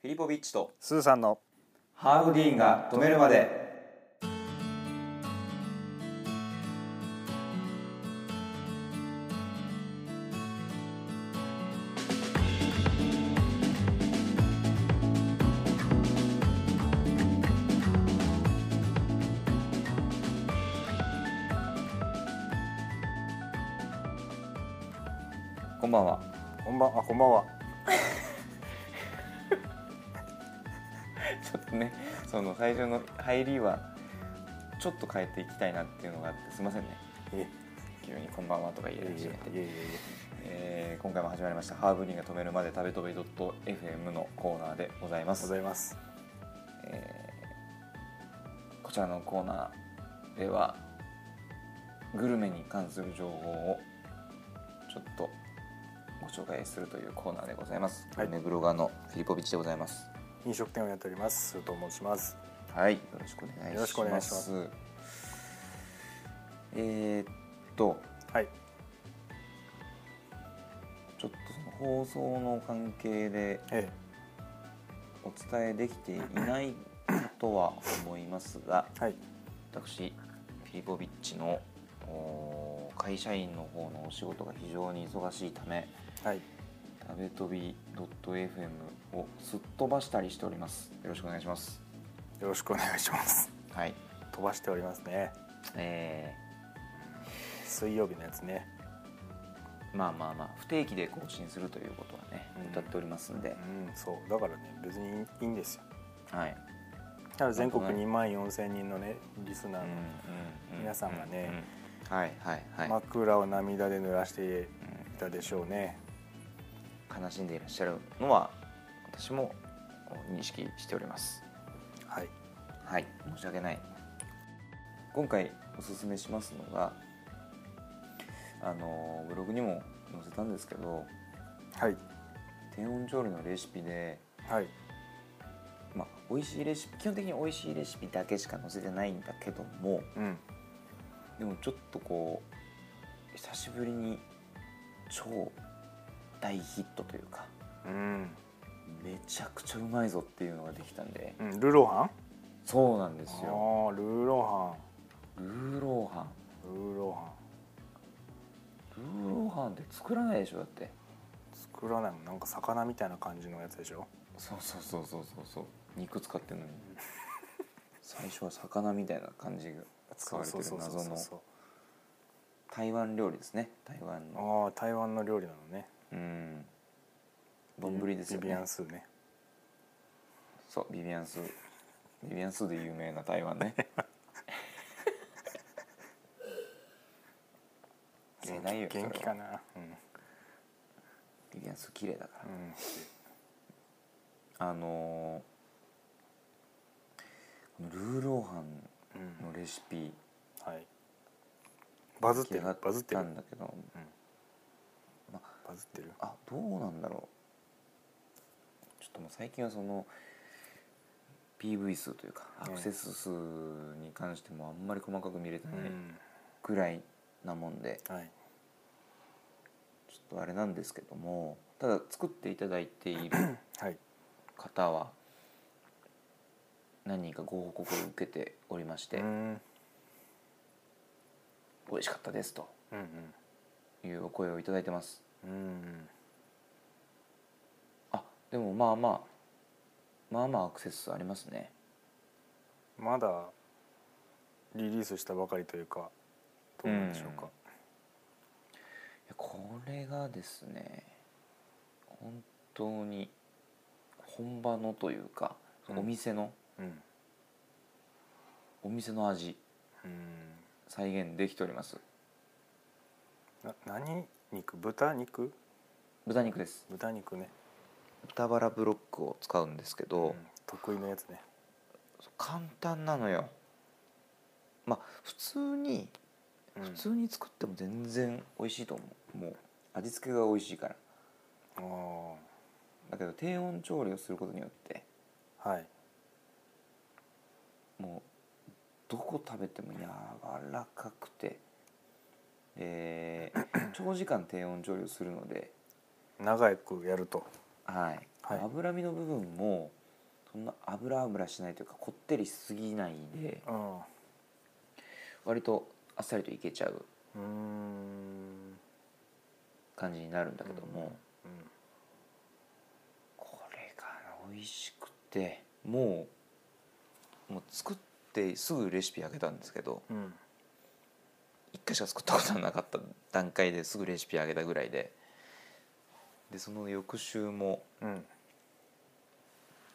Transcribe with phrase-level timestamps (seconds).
[0.00, 1.40] フィリポビッチとスーさんの。
[1.92, 31.92] ハーブディーンが止めるまでょっとね
[32.26, 33.78] その最初の入りは
[34.80, 36.88] ちょっと変えていきたいなっていうのがあってすいませんね。
[37.32, 37.46] え
[38.06, 39.68] 急に「こんばんは」とか言えいえい
[40.44, 45.96] えー今回も始まりました「ハーブリンが止めるまで食べとべ .fm」のコーナーでございまごすざいます。
[46.84, 47.28] えー
[48.82, 50.74] こちらのコーナーでは
[52.14, 53.78] グルメに関する情報を
[54.90, 55.28] ちょっと
[56.22, 58.26] ご紹介するというコーナーでございます、はい。
[58.26, 61.56] グルメブロガーのフィリポビッチでございます飲食店をやっております。
[61.62, 62.36] と申します。
[62.74, 63.74] はいよろしくお願いします。
[63.74, 64.70] よろしくお願いします。
[66.76, 67.34] えーっ
[67.76, 68.00] と
[68.32, 68.48] はい。
[71.18, 71.36] ちょっと
[71.80, 73.88] その放送の関係でえ
[75.24, 76.74] お伝えできていない
[77.38, 77.72] とは
[78.06, 79.14] 思いますがえはい。
[79.72, 80.12] 私
[80.64, 81.60] フィリポビッチの
[82.06, 85.88] お会社員の方のお仕事が非常に忙しいため
[86.22, 86.40] はい。
[87.06, 87.74] 食べ飛び
[88.22, 88.68] .fm
[89.12, 90.92] をすっ飛ばしたりしております。
[91.02, 91.80] よろしくお願いします。
[92.40, 93.50] よろしくお願いします。
[93.72, 93.94] はい。
[94.32, 95.32] 飛ばしておりますね。
[95.76, 96.32] え
[97.64, 98.66] 水曜日のやつね。
[99.94, 102.70] ー、まあまあまあ不定期で更新するということはねうん。
[102.70, 104.30] 歌っておりますんで、うんそう。
[104.30, 105.82] だからね別にいいんですよ。
[106.30, 106.56] はい。
[107.36, 109.88] ただ全国本当ね2万4千人のねリスナーの
[110.80, 111.62] 皆さんがね、
[112.10, 115.98] はいはい、枕を涙で濡らしていたでしょうね。
[117.20, 118.50] 悲しんでいらっしゃるのは
[119.18, 119.52] 私も
[120.30, 121.42] 認識しております。
[122.06, 122.28] はい。
[122.84, 123.06] はい。
[123.34, 123.78] 申し訳ない。
[125.12, 126.92] 今回おすすめしますのが
[128.62, 131.04] あのブログにも載せたんですけど
[131.74, 131.96] はい。
[132.76, 134.66] 低温調理のレシピではい。
[135.96, 140.38] まあ美味しいレシピ基本的に美味しいレシピだけしか載せてないんだけどもうん。
[141.40, 142.40] でもちょっとこ
[143.34, 144.20] う久しぶりに
[145.10, 145.50] 超
[146.40, 147.46] 大ヒットというか
[147.86, 148.30] うん、
[149.08, 151.34] めちゃくちゃうまいぞっていうのができたんで。
[151.38, 152.10] うん、ルーローハン？
[152.66, 153.88] そうなんですあよ。
[153.90, 154.74] あルーローハ
[155.38, 156.28] ルーローハン。
[156.68, 157.32] ンルーローハ
[158.96, 160.84] ルーローハンって作らないでしょだって。
[160.84, 160.88] ン
[161.54, 162.24] 作らないもん。
[162.24, 164.06] なんか魚みたいな感じのやつでしょ？
[164.36, 165.64] そうそうそうそうそうそう。
[165.96, 166.72] 肉使ってるのに。
[168.02, 169.82] 最初は魚みたいな感じが
[170.16, 171.16] 使われてる謎の。
[172.70, 173.70] 台湾料理ですね。
[173.84, 174.64] 台湾の。
[174.66, 175.88] ああ台湾の料理なのね。
[176.12, 176.64] うん
[177.80, 178.42] 丼ですよね。
[178.42, 179.04] ビビアンスーね。
[180.68, 181.38] そうビビアンス
[182.24, 183.74] ビビアンスで有名な台湾ね。
[188.44, 189.08] 世代よそれは。
[189.08, 189.60] 元気かな。
[189.76, 189.96] うん、
[191.54, 192.44] ビビアンス綺麗だから。
[194.64, 195.42] うん、あのー
[197.80, 199.46] ルーローハンうん。
[199.46, 200.12] のレシピ。
[200.64, 200.84] はい。
[202.20, 202.62] バズってる。
[202.62, 203.72] バズってるたんだけど。
[205.32, 206.12] まバズってる。
[206.20, 207.37] あどうなんだろう
[209.18, 210.06] ともう最近はその
[211.60, 216.14] PV 数というかアクセス数に関してもあんまり細かく見れてないうん。
[216.62, 217.00] くらい
[217.44, 218.00] なもんで。
[218.08, 218.30] はい。
[220.10, 223.36] ちょっとあれなんですけどもただ作っていただいている
[223.78, 223.96] はい。
[224.56, 225.08] 方は
[227.04, 229.60] 何人かご報告を受けておりましてうん。
[231.90, 233.34] 美味しかったですとうん
[234.08, 235.22] いうお声をいただいてます。
[235.44, 236.08] うん
[238.50, 239.20] でもまあまあ
[240.30, 241.70] まあまあアクセス数ありますね。
[242.98, 243.46] まだ
[244.74, 246.10] リリースしたばかりというか
[246.82, 247.46] どうなんでしょうか。
[247.46, 247.46] い
[249.28, 251.04] やこれがですね
[252.06, 252.42] 本
[252.74, 253.30] 当に
[254.26, 255.56] 本場のというか、
[255.88, 255.98] うん。
[255.98, 257.02] お店のうん。
[258.82, 259.56] お店の味
[260.04, 260.12] うん。
[260.88, 261.96] 再現できております。
[263.62, 264.76] な何肉？
[264.76, 265.52] 豚肉？
[266.26, 266.86] 豚肉です。
[266.90, 267.48] 豚肉ね、
[268.26, 270.34] 豚バラブロックを使うんですけど、うん
[270.66, 271.40] 得意のやつね。
[272.36, 273.48] 簡単なのよ。
[274.84, 276.08] まあ普通に
[276.76, 276.84] うん。
[276.84, 279.04] 普通に作っても全然美味しいと思
[279.34, 279.38] う。
[279.38, 279.56] もう
[279.94, 280.96] 味付けが美味しいから。
[281.78, 282.34] ああ
[283.12, 285.02] だけど低温調理をすることによって
[285.58, 285.86] はい。
[287.98, 288.22] も
[288.68, 288.70] う
[289.08, 290.06] どこ食べても柔
[290.70, 291.58] らかくて、
[292.76, 295.70] えー 長時間低温調理をするので、
[296.38, 297.46] 長くやると
[297.92, 298.60] はい、はい。
[298.60, 299.90] 脂身の部分も
[300.52, 303.96] そんな油油しないというかこってりしすぎないでうん
[305.44, 307.04] 割とあっさりといけちゃう
[309.96, 311.12] 感じになるんだけども、
[311.44, 311.48] う
[313.36, 314.04] これが
[314.52, 316.26] 美味しくても
[317.48, 317.96] うもう作っ
[318.32, 320.34] てすぐレシピあげたんですけどんうん。
[321.74, 322.98] 1回しか作ったことがなかった
[323.32, 325.12] 段階ですぐレシピあげたぐらいで
[326.50, 328.24] でその翌週もうん。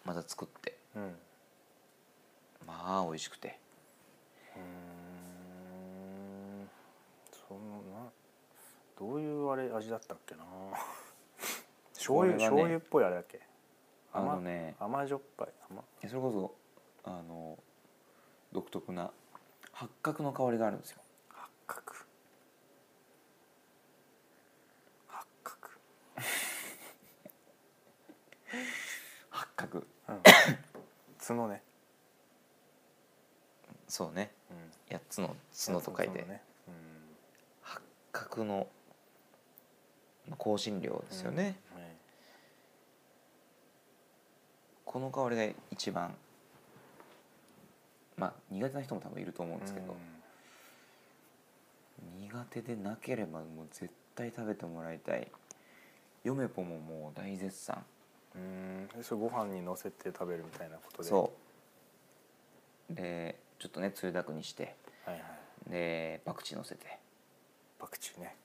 [0.05, 0.77] また作って。
[0.95, 1.03] うん。
[1.03, 1.15] う
[2.67, 3.57] まあ美味しくて。
[4.57, 6.69] ーん。
[7.47, 7.59] その
[7.93, 8.09] な
[8.99, 10.43] どういうあれ味だったっけな。
[11.93, 13.41] 醤油、これはね醤油っぽいあれだっけ。
[14.11, 15.53] あのね甘じょっぱい。
[15.69, 15.83] 甘。
[16.07, 16.55] それこそ
[17.05, 17.57] あの
[18.51, 19.11] 独特な
[19.71, 21.93] 八角の香りがあるんですよ八角
[29.31, 30.21] 八角八角うん。
[31.19, 31.61] 角ね。
[33.87, 34.31] そうね。
[34.89, 34.95] うん。
[34.95, 35.35] 8つの
[35.65, 36.41] 角と書いて、角ね。
[37.61, 37.81] 八
[38.11, 38.67] 角の
[40.37, 41.59] 香辛料ですよね、
[44.85, 46.15] この香りが一番
[48.15, 49.95] まあ苦手な人も多分いると思うんですけど、
[52.19, 55.29] 苦手でなければもう絶対食べてもらいたい。
[56.23, 57.83] 嫁ぽももう大絶賛
[58.35, 58.89] うん。
[58.95, 61.09] うんそれご飯にのせて食べるみたいなことで？
[61.09, 61.33] そ
[62.91, 62.93] う。
[62.93, 64.75] でちょっとねつゆだくにして。
[65.05, 65.23] はいはい。
[65.69, 66.99] でパクチー乗せて、
[67.79, 68.35] パクチーね。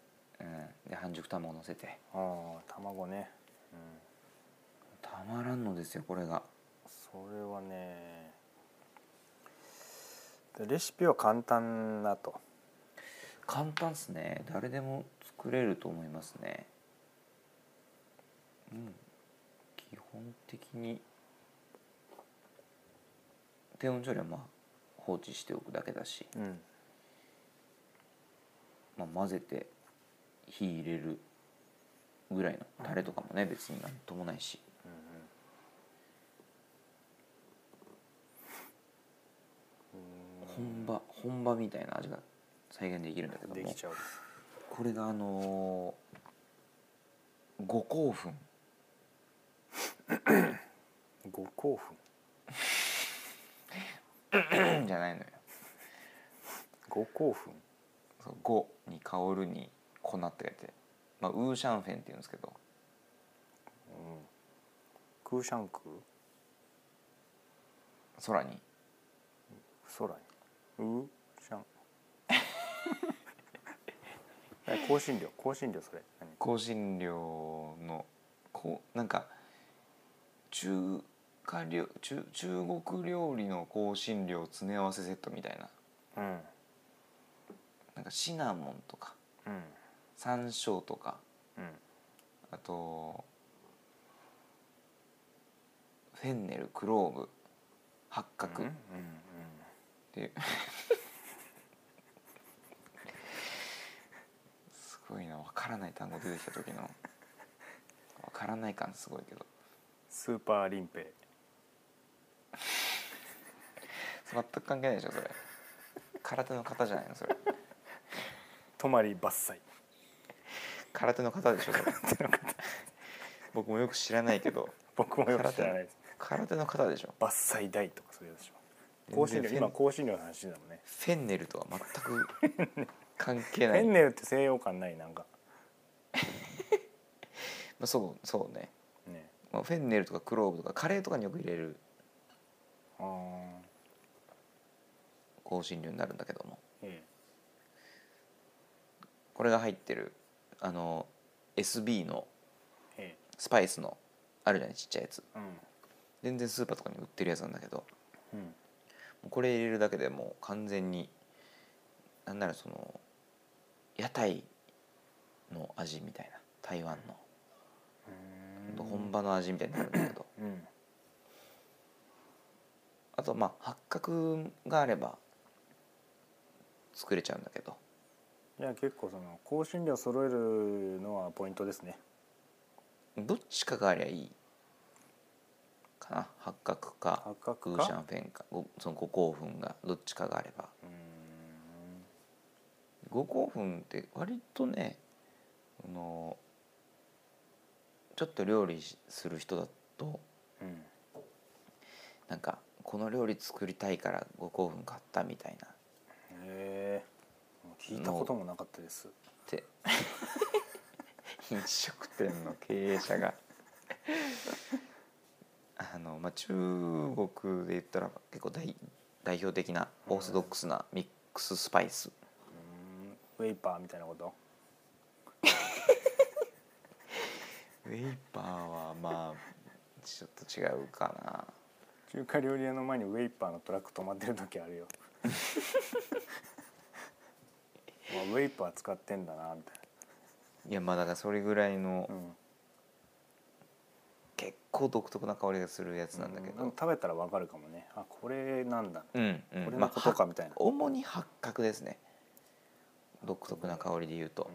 [0.41, 1.99] うん、で半熟卵乗せて。
[2.15, 3.31] ああ卵ね。
[3.73, 3.79] うん。
[5.03, 6.43] たまらんのですよこれが。
[6.87, 8.33] それはね。
[10.59, 12.41] でレシピは簡単だと。
[13.47, 14.45] 簡単っすね。
[14.53, 15.05] 誰でも
[15.37, 16.67] 作れると思いますね。
[18.73, 18.87] うん。
[18.89, 18.93] 基
[20.19, 21.01] 本的に
[23.79, 24.41] 低温調理はまあ
[24.97, 26.61] 放置しておくだけだし、うん。
[28.97, 29.67] まあ、混ぜて
[30.49, 31.19] 火入れる
[32.31, 34.59] ぐらいのタレとかもね別になんともないし。
[40.57, 42.19] 本場本場みたいな味が
[42.73, 43.75] 再現できるんだけども。
[44.71, 48.31] これがあのー、五香
[50.09, 50.19] 粉
[51.31, 51.45] 五
[51.77, 51.79] 香
[54.87, 55.27] じゃないのよ。
[56.89, 57.51] 粉五香粉
[58.25, 59.71] そう五に香るに
[60.03, 60.73] 粉って書いて、
[61.21, 62.53] まあ、ウーシャンフェンっていうんですけど。
[63.91, 63.95] うん。
[65.25, 65.81] クーシャンク？
[68.27, 68.59] 空に。
[69.99, 70.15] 空に。
[70.79, 71.07] ウー
[71.47, 71.65] シャン。
[74.67, 75.29] え香辛料。
[75.43, 76.03] 香辛料それ。
[76.21, 76.31] 何？
[76.39, 78.07] 香辛料の。
[78.53, 79.27] こうなんか
[80.51, 81.03] 中
[81.45, 85.69] 華料中中国料理の香辛料詰め合わせセットみたいな。
[86.17, 86.39] うん
[87.95, 89.15] なんかシナモンとか。
[89.47, 89.63] うん
[90.17, 91.17] 山椒とか。
[91.57, 91.71] うん
[92.51, 93.25] あと
[96.15, 97.29] フェンネルクローブ。
[98.09, 98.65] 八角。
[98.65, 98.73] っうん
[100.13, 100.33] ていう。
[104.73, 105.37] すごいな。
[105.37, 106.91] 分からない単語出てきた時の。
[108.25, 109.47] 分からない感すごいけど。
[110.09, 111.13] スーパーリンペ
[114.33, 115.31] 全く関係ないでしょそれ。
[116.23, 117.37] 空手の型じゃないのそれ。
[118.77, 119.59] 泊まり伐採。
[120.93, 121.85] 空手の型でしょそれ。
[123.55, 124.69] 僕もよく知らないけど。
[124.97, 125.97] 僕もよく知らないです。
[126.19, 127.15] 空手の型でしょ。
[127.21, 128.59] 伐採代とかそういうやつでしょ。
[129.23, 130.81] 香辛料今香辛料の話だもんね。
[130.85, 132.29] フェンネルとは全く
[133.17, 133.83] 関係フない。
[133.83, 135.25] ェンネルって西洋感ないなんか。
[137.79, 138.71] まあ、そうそうね、
[139.63, 141.77] フェンネルとかクローブとかカレーとかによく入れる
[145.49, 146.59] 香辛料になるんだけども。
[146.83, 147.03] え
[149.35, 150.13] これが入ってる
[150.61, 151.07] あの
[151.57, 152.27] SB の
[152.97, 153.97] ええスパイスの
[154.45, 155.23] あるじゃないちっちゃいやつ。
[155.35, 155.45] えうん。
[156.23, 157.85] 全然スーパーとかに売ってるやつなんだけど。
[158.35, 158.41] うん。
[158.41, 158.47] も
[159.25, 161.09] うこれ入れるだけでもう完全に
[162.25, 163.01] なんならその
[163.97, 164.45] 屋台
[165.53, 167.17] の味みたいな台湾の
[168.77, 170.27] 本場の味みたいになるんだけど。
[170.39, 170.67] うん
[173.17, 175.19] あとまあ八角があれば
[176.95, 177.77] 作れちゃうんだけど。
[178.61, 181.99] いや結構その香辛料揃えるのはポイントですね。
[183.17, 184.33] どっちかがありゃいい
[185.99, 186.29] かな。
[186.39, 187.85] 八角か八角か？
[187.85, 190.69] シャンフェンかごその五香粉がどっちかがあれば。
[193.11, 194.97] 五香粉って割とね
[195.85, 196.37] あの
[198.19, 200.19] ちょっと料理しする人だっと
[200.61, 200.83] うん。
[202.29, 205.69] なんかこの料理作りたいから五香粉買ったみたいな。
[205.69, 205.71] っ
[206.33, 207.05] へえ。
[207.81, 209.07] 聞いたこともなかったです。
[209.47, 209.63] て。
[211.53, 213.35] 飲食店の経営者が。
[215.77, 218.75] あの、まあ、中国で言ったら結構代
[219.23, 222.11] 代表的なオーソドックスなミックススパイス、
[223.39, 223.47] うん。
[223.47, 224.35] ウェイパーみたいなこと？
[227.89, 229.39] ウェイパーはまあ
[230.05, 231.45] ちょっと違うかな。
[232.13, 234.87] 中華料理屋の前にウェイパーのトラック止まってる時あるよ。
[238.15, 239.75] まあウェイパー使ってんだなみたい
[240.71, 242.37] いやまあだからそれぐらいのな、うん、
[244.37, 246.65] 結構独特な香りがするやつなんだけど。
[246.65, 246.71] うん。
[246.71, 247.89] 食べたらわかるかもね。
[247.95, 249.03] あこれなんだ。
[249.15, 249.65] うん、うん。
[249.65, 250.55] これのことかみたいな。
[250.55, 251.99] は主に八角ですね。
[253.25, 254.51] 独特な香りで言うと、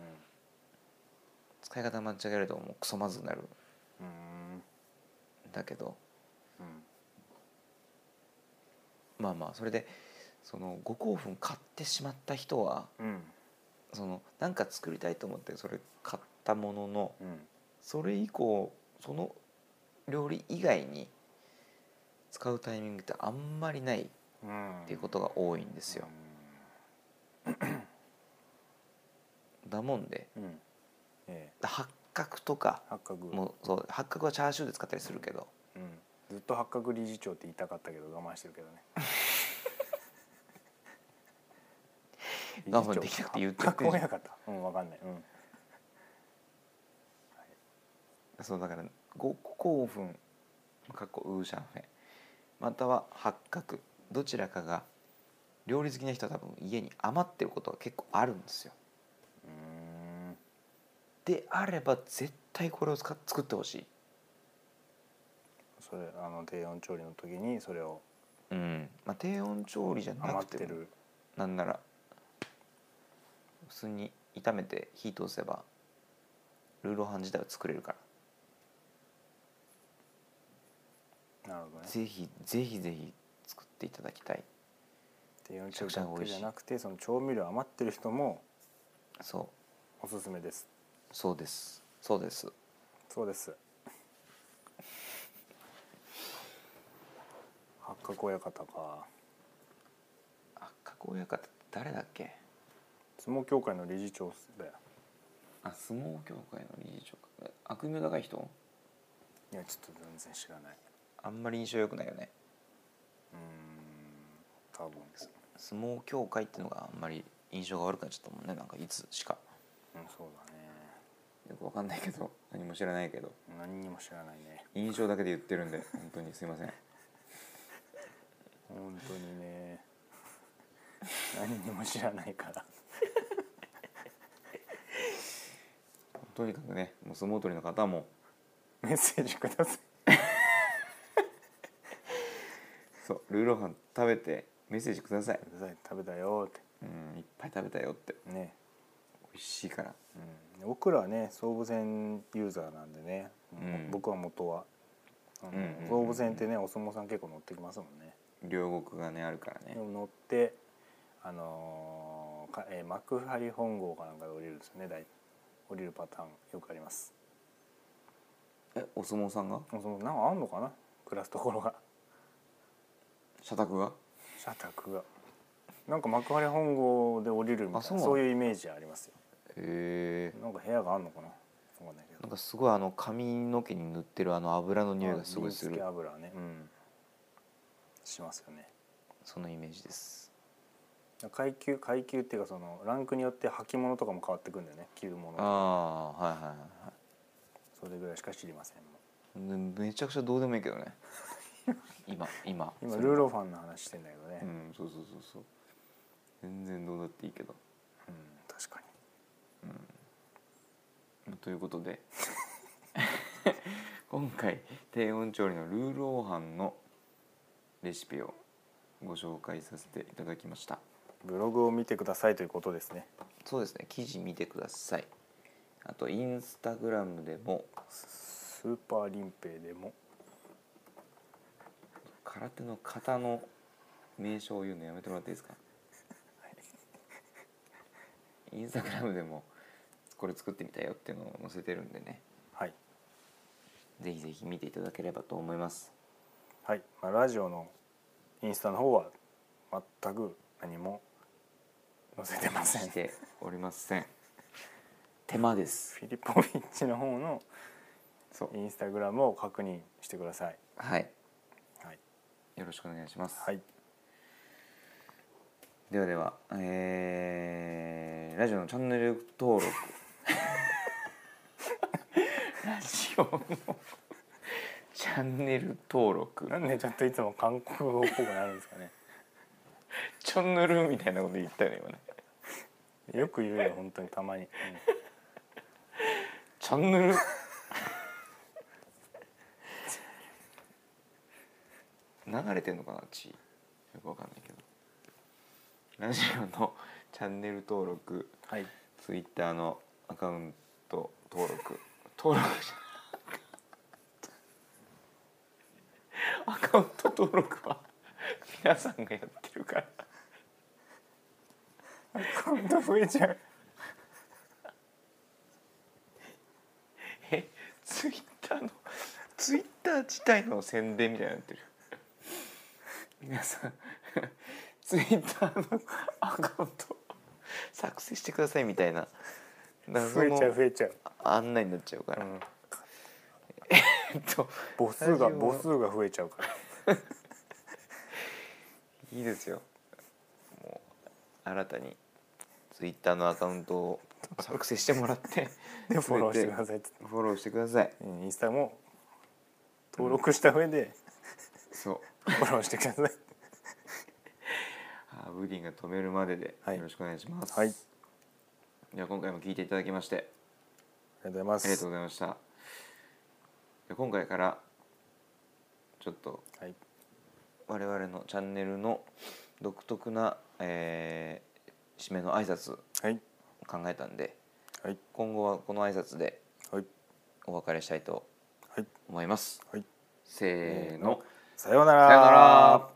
[1.63, 3.39] 使い方間違えるともうクソまずくなる。
[3.39, 4.07] んうん
[4.55, 4.63] うん
[5.51, 5.95] だけど。
[6.59, 6.83] うん
[9.19, 9.87] まあまあそれで
[10.43, 13.21] その五香粉買ってしまった人はうん
[13.93, 17.47] そのなんか作りたいと思ってそれ買ったもののうん
[17.81, 19.33] それ以降その
[20.09, 21.07] 料理以外に
[22.31, 24.07] 使うタイミングってあんまりないっ
[24.43, 26.07] うんていうことが多いんですよ。
[29.69, 30.59] だもんでうん、うん
[31.27, 31.65] ええ。
[31.65, 33.25] 八角とか八角。
[33.27, 35.47] もそう八角はチャーシューで使ったりするけど。
[35.75, 35.99] うん、
[36.29, 38.83] ずっと八角理事長って言いたかったけど我慢してるけどね。
[42.69, 44.99] 我慢できなくて言って八ってんじゃん角親方うんわかんない。
[44.99, 45.23] うん。
[48.41, 48.83] そうだから
[49.17, 49.87] 五香粉
[50.93, 51.83] かっこウーシャンフェ。
[52.59, 53.79] または八角。
[54.11, 54.83] どちらかが
[55.65, 58.73] 料理好きな人は多分家に余ってることが結構あるんですよ
[61.25, 63.85] であれば絶対これを作ってほしい。
[65.79, 68.01] それあの低温調理の時にそれを。
[68.51, 68.89] うん。
[69.05, 70.85] まあ低温調理じゃなくても
[71.37, 71.79] なんなら
[73.67, 75.63] 普通に炒めて火通せば
[76.83, 77.95] ルーローハン自体は作れるか
[81.45, 81.53] ら。
[81.53, 81.87] なるほどね。
[81.87, 83.13] ぜひぜひぜひ
[83.47, 84.43] 作っていただきたい。
[85.45, 88.41] 低温調理だけじゃなくてその調味料余ってる人も
[89.21, 89.49] そ
[90.01, 90.05] う。
[90.05, 90.67] おすすめです
[91.13, 91.81] そうです。
[92.01, 92.51] そうです。
[93.07, 93.55] そうです。
[97.79, 99.05] 八角親方か。
[100.59, 102.35] あ加工親方誰だっけ？
[103.19, 104.71] 相撲協会の理事長だよ
[105.63, 107.51] あ相撲協会の理事長か。
[107.65, 108.49] 悪名高い人？
[109.53, 110.77] いやちょっと全然知らない。
[111.21, 112.29] あんまり印象良くないよね。
[113.33, 114.99] うーん多分。
[115.57, 118.55] 相撲協会っていうのがあんまり印象が悪くなっちゃったもんね。
[118.55, 119.37] なんかいつしか。
[119.95, 120.52] うんそうだね
[121.49, 123.31] よくわかんないけど何も知らないけど。
[123.59, 124.65] 何にも知らないね。
[124.73, 126.33] 印象だけで言ってるんで本当に。
[126.33, 126.73] すいません。
[128.69, 129.79] 本当にね。
[131.37, 132.65] 何にも知らないから。
[136.33, 138.07] とにかくねもう相撲取りの方も。
[138.81, 139.77] メッセージください。
[143.05, 145.77] そうルーローハン食べてメッセージくださいください。
[145.87, 146.61] 食べたよって。
[146.81, 148.15] うんいっぱい食べたよって。
[148.31, 148.53] ね。
[149.33, 149.93] 美味しいから。
[150.15, 150.19] う
[150.52, 153.89] ん、僕らはね総武線ユーザーなんでね、うん。
[153.91, 154.63] 僕は元は。
[155.43, 158.13] うん総武線ってねお相撲さん結構乗ってきますもんね。
[158.43, 159.75] 両国がねあるからね。
[159.75, 160.53] 乗って
[161.21, 165.05] あのーかえー幕張本郷かなんかで降りるんですよね大
[165.69, 167.13] 降りるパターンよくあります。
[168.75, 169.57] えお相撲さんが？
[169.57, 170.71] お相撲なんかあんのかな？
[171.05, 171.73] 暮らすところが。
[173.41, 173.91] 社宅が？
[174.37, 175.03] 社宅が。
[175.87, 179.13] なんか幕張本郷で降りるみたいなそういうイメージありますよ
[179.57, 181.27] へえなんか部屋があんのかな？
[181.27, 181.33] わ
[181.87, 182.21] かんないけど。
[182.21, 185.85] なんかすごいあの髪の毛に塗ってるあの油の匂いがすごいする。
[185.85, 186.31] 油ね。
[186.35, 186.69] うん。
[188.03, 188.69] しますよね。
[189.23, 190.31] そのイメージです。
[191.31, 194.87] 階級階級っていうかそのランクによって履物とかも変わってくんだよね。
[194.95, 196.93] 着るものああはいはいはいはい。
[197.79, 200.93] それぐらいしか知りませんめちゃくちゃどうでもいいけどね。
[202.07, 202.65] 今 今。
[202.67, 204.39] う今ルーローファンの話してんだけどね。
[204.43, 205.43] う、んそうそうそうそう。
[206.41, 207.55] 全然どうだっていいけど
[208.09, 208.15] うん
[208.47, 208.81] 確か
[211.41, 212.01] ということで。
[214.09, 214.61] 今回
[214.91, 216.75] 低温調理のルーローハンの
[217.81, 218.33] レシピを
[219.03, 220.79] ご紹介させていただきました。
[221.23, 223.07] にブログを見てくださいということですね。
[223.45, 223.85] そうですね。
[223.89, 225.07] 記事見てください。
[225.85, 227.65] あとインスタグラムでも。
[227.89, 229.93] スーパーリンペイでも。
[232.23, 233.41] 空手の型の
[234.17, 235.55] 名称を言うのやめてもらっていいですか？
[238.53, 239.43] インスタグラムでも
[240.17, 242.21] これ作ってみたよっていうのを載せてるんでね。
[242.53, 242.73] はい。
[244.01, 245.91] ぜひぜひ見ていただければと思います。
[246.63, 247.67] はい、まあ、ラジオの
[248.41, 249.09] インスタの方は
[250.01, 251.01] 全く何も
[252.15, 252.81] 載せてません。
[252.83, 254.05] しておりません。
[255.27, 255.99] 手間です。
[255.99, 257.41] フィリポビッチの方の
[258.31, 258.57] そう。
[258.57, 260.57] インスタグラムを確認してください。
[260.77, 261.09] はい。
[261.83, 261.99] はい、
[262.59, 263.59] よろしくお願いします、はい、
[265.91, 269.75] ではではえーラジオのチャンネル登録
[272.65, 273.41] ラジオの
[274.93, 276.47] チャンネル登録。
[276.47, 278.91] なんでちょっといつも韓国語っぽくなるんですかね。
[280.23, 281.99] チョンヌルみたいなこと言ったよね今ね。
[283.19, 284.49] よく言うよ本当にたまに、うん。
[286.59, 287.15] チャンネル。
[292.25, 293.27] 流れてんのかな血。
[293.27, 293.35] よ
[294.01, 294.57] くわかんないけど。
[295.99, 296.73] ラジオの
[297.11, 298.29] チャンネル登録。
[298.47, 298.65] はい。
[299.01, 299.79] ツイッターの
[300.13, 300.53] アカウン
[300.87, 301.79] ト登録。
[302.19, 302.55] 登録
[306.45, 307.79] アカウント登録は
[308.63, 309.85] 皆さんがやってるから。
[312.13, 313.37] アカウント増えちゃう。
[317.31, 317.49] え
[317.83, 318.69] ツイッターの
[319.35, 321.59] ツイッター自体の宣伝みたいになってる。
[323.19, 323.73] 皆さん
[324.79, 325.81] ツイッターの
[326.19, 326.95] アカウント
[327.71, 329.01] 作成してくださいみたいな。
[329.01, 329.42] 謎
[329.87, 332.39] 増えちゃうの増えちゃう、案内になっちゃうから、うん、
[333.69, 333.75] え
[334.17, 336.37] っと母数が母数が増えちゃうか
[336.87, 336.95] ら。
[339.11, 339.61] いいですよ。
[340.63, 340.81] も
[341.45, 341.95] う新たに
[342.73, 343.99] ツイッターのアカウントを
[344.39, 345.49] 作成してもらって。
[345.89, 347.93] でフォローしてくださいフォローしてください。
[348.01, 348.77] うんインスタも
[349.91, 350.95] 登録した上で
[351.71, 352.01] そう。
[352.31, 353.11] フォローしてください、
[355.35, 357.75] ブリンが止めるまでではいよろしくお願いします、はい
[358.95, 360.27] では今回も聞いていただきましてありが
[361.23, 361.65] とうございます。
[361.65, 362.37] ありがとうございました。
[363.89, 364.57] で今回から
[365.99, 366.75] ちょっとはい。
[367.67, 369.01] 我々のチャンネルの
[369.61, 371.53] 独特な、えー
[371.97, 373.19] 締めの挨拶はい。
[373.61, 374.35] を考えたんで
[374.83, 374.97] はい。
[375.13, 376.85] 今後はこの挨拶ではい。
[377.45, 378.27] お別れしたいと
[378.75, 378.85] はい。
[379.09, 379.83] 思います、はい。
[380.23, 381.23] せーの。
[381.55, 382.07] さようなら。
[382.07, 382.89] さようなら